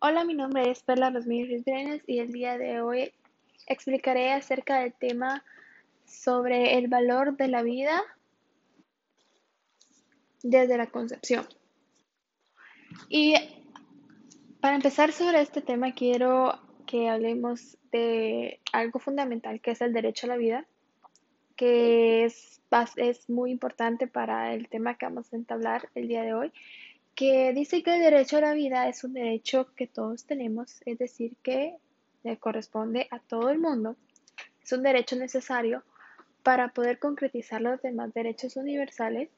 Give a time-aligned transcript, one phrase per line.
[0.00, 3.12] Hola, mi nombre es Perla Ramírez Brenes y el día de hoy
[3.66, 5.42] explicaré acerca del tema
[6.06, 8.00] sobre el valor de la vida
[10.44, 11.48] desde la concepción.
[13.08, 13.34] Y
[14.60, 20.26] para empezar sobre este tema quiero que hablemos de algo fundamental que es el derecho
[20.26, 20.64] a la vida,
[21.56, 22.60] que es,
[22.94, 26.52] es muy importante para el tema que vamos a entablar el día de hoy
[27.18, 30.98] que dice que el derecho a la vida es un derecho que todos tenemos, es
[30.98, 31.74] decir, que
[32.22, 33.96] le corresponde a todo el mundo.
[34.62, 35.82] Es un derecho necesario
[36.44, 39.30] para poder concretizar los demás derechos universales.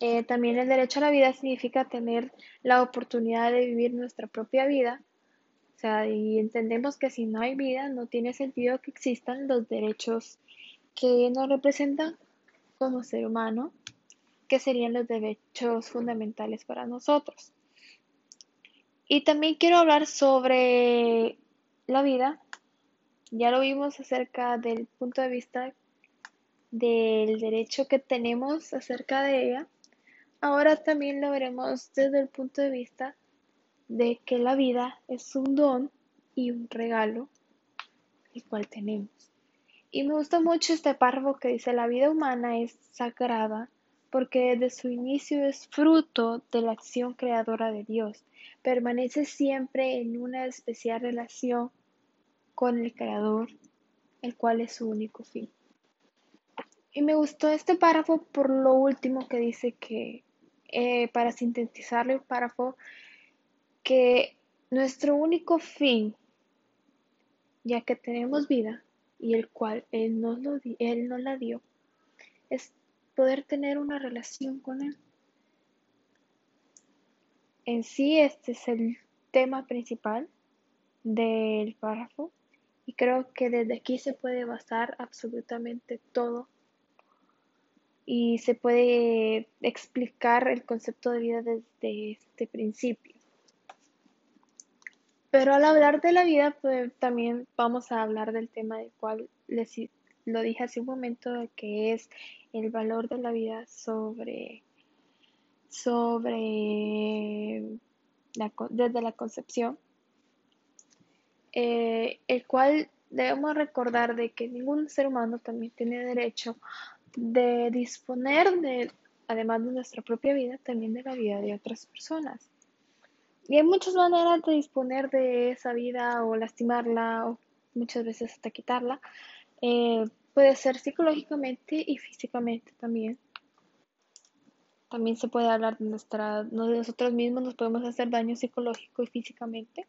[0.00, 2.30] Eh, también el derecho a la vida significa tener
[2.62, 5.00] la oportunidad de vivir nuestra propia vida.
[5.76, 9.66] O sea, y entendemos que si no hay vida, no tiene sentido que existan los
[9.66, 10.38] derechos
[10.94, 12.18] que nos representan
[12.76, 13.72] como ser humano
[14.54, 17.52] que serían los derechos fundamentales para nosotros.
[19.08, 21.36] Y también quiero hablar sobre
[21.88, 22.40] la vida.
[23.32, 25.74] Ya lo vimos acerca del punto de vista
[26.70, 29.66] del derecho que tenemos acerca de ella.
[30.40, 33.16] Ahora también lo veremos desde el punto de vista
[33.88, 35.90] de que la vida es un don
[36.36, 37.28] y un regalo
[38.36, 39.10] el cual tenemos.
[39.90, 43.68] Y me gusta mucho este párrafo que dice la vida humana es sagrada
[44.14, 48.22] porque desde su inicio es fruto de la acción creadora de Dios.
[48.62, 51.72] Permanece siempre en una especial relación
[52.54, 53.48] con el Creador,
[54.22, 55.50] el cual es su único fin.
[56.92, 60.22] Y me gustó este párrafo por lo último que dice que,
[60.68, 62.76] eh, para sintetizarlo el párrafo,
[63.82, 64.36] que
[64.70, 66.14] nuestro único fin,
[67.64, 68.84] ya que tenemos vida
[69.18, 71.60] y el cual Él nos, lo él nos la dio,
[72.48, 72.72] es
[73.14, 74.96] poder tener una relación con Él.
[77.64, 78.98] En sí, este es el
[79.30, 80.28] tema principal
[81.02, 82.30] del párrafo
[82.86, 86.48] y creo que desde aquí se puede basar absolutamente todo
[88.06, 93.14] y se puede explicar el concepto de vida desde este principio.
[95.30, 99.28] Pero al hablar de la vida, pues, también vamos a hablar del tema del cual
[99.48, 99.74] les
[100.26, 102.08] lo dije hace un momento, que es
[102.54, 104.62] el valor de la vida sobre,
[105.68, 107.62] sobre
[108.70, 109.76] desde la concepción,
[111.52, 116.56] eh, el cual debemos recordar de que ningún ser humano también tiene derecho
[117.16, 118.90] de disponer de,
[119.26, 122.48] además de nuestra propia vida, también de la vida de otras personas.
[123.48, 127.38] Y hay muchas maneras de disponer de esa vida o lastimarla o
[127.74, 129.00] muchas veces hasta quitarla,
[129.60, 133.18] eh, puede ser psicológicamente y físicamente también.
[134.90, 139.86] También se puede hablar de, nuestra, nosotros mismos, nos podemos hacer daño psicológico y físicamente.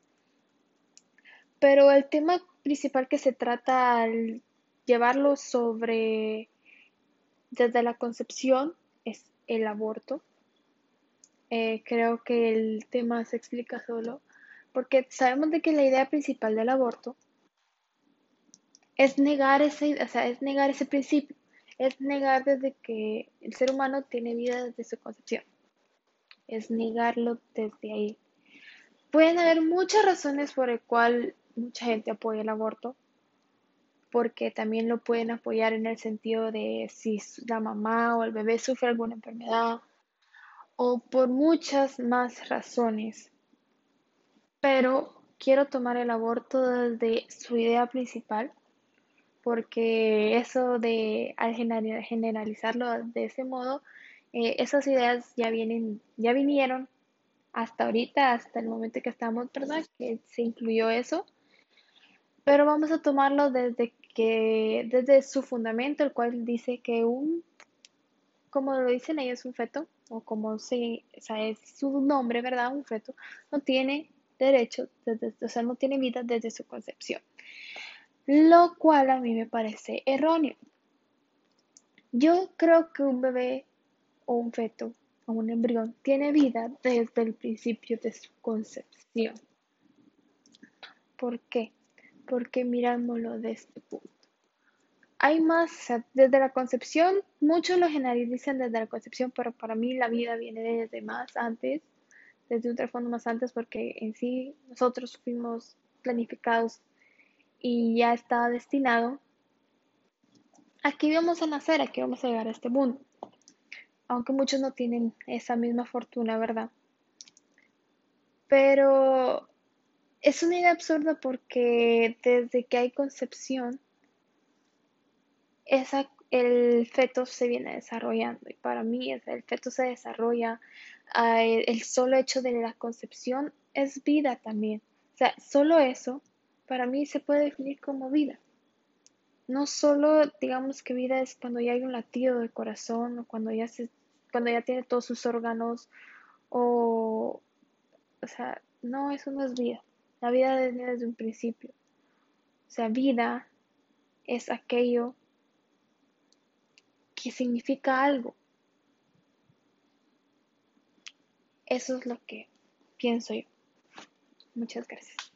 [1.59, 4.41] Pero el tema principal que se trata al
[4.85, 6.49] llevarlo sobre
[7.49, 8.73] desde la concepción
[9.03, 10.21] es el aborto.
[11.49, 14.21] Eh, creo que el tema se explica solo
[14.73, 17.15] porque sabemos de que la idea principal del aborto
[18.97, 21.35] es negar ese, o sea, es negar ese principio,
[21.77, 25.43] es negar desde que el ser humano tiene vida desde su concepción,
[26.47, 28.17] es negarlo desde ahí.
[29.11, 32.95] Pueden haber muchas razones por el cual mucha gente apoya el aborto,
[34.11, 38.59] porque también lo pueden apoyar en el sentido de si la mamá o el bebé
[38.59, 39.81] sufre alguna enfermedad,
[40.77, 43.31] o por muchas más razones.
[44.61, 48.51] Pero quiero tomar el aborto desde su idea principal,
[49.45, 53.83] porque eso de al generalizarlo de ese modo,
[54.33, 56.89] eh, esas ideas ya vienen, ya vinieron
[57.53, 59.85] hasta ahorita, hasta el momento que estamos, ¿verdad?
[59.99, 61.27] Que se incluyó eso.
[62.43, 67.43] Pero vamos a tomarlo desde que, desde su fundamento, el cual dice que un,
[68.49, 72.75] como lo dicen ellos, un feto, o como se, o sea, es su nombre, ¿verdad?
[72.75, 73.13] Un feto,
[73.51, 74.09] no tiene
[74.39, 77.21] derecho, desde, o sea, no tiene vida desde su concepción
[78.25, 80.55] lo cual a mí me parece erróneo.
[82.11, 83.65] Yo creo que un bebé
[84.25, 84.93] o un feto
[85.25, 89.35] o un embrión tiene vida desde el principio de su concepción.
[91.17, 91.71] ¿Por qué?
[92.27, 94.09] Porque mirámoslo de este punto.
[95.17, 100.07] Hay más, desde la concepción, muchos lo generalizan desde la concepción, pero para mí la
[100.07, 101.81] vida viene desde más antes,
[102.49, 106.81] desde un trasfondo más antes, porque en sí nosotros fuimos planificados
[107.59, 109.19] y ya está destinado.
[110.83, 112.99] Aquí vamos a nacer, aquí vamos a llegar a este mundo.
[114.07, 116.69] Aunque muchos no tienen esa misma fortuna, ¿verdad?
[118.47, 119.49] Pero
[120.21, 123.79] es una idea absurda porque desde que hay concepción,
[125.65, 128.47] esa, el feto se viene desarrollando.
[128.49, 130.61] Y para mí, el feto se desarrolla,
[131.15, 134.81] el solo hecho de la concepción es vida también.
[135.15, 136.21] O sea, solo eso
[136.67, 138.39] para mí se puede definir como vida.
[139.47, 143.51] No solo digamos que vida es cuando ya hay un latido de corazón o cuando
[143.51, 143.89] ya se,
[144.31, 145.89] cuando ya tiene todos sus órganos
[146.49, 147.41] o
[148.25, 149.83] o sea, no, eso no es vida.
[150.19, 151.69] La vida viene desde un principio.
[152.67, 153.47] O sea, vida
[154.25, 155.13] es aquello
[157.13, 158.35] que significa algo.
[161.67, 162.49] Eso es lo que
[162.97, 163.43] pienso yo.
[164.55, 165.34] Muchas gracias.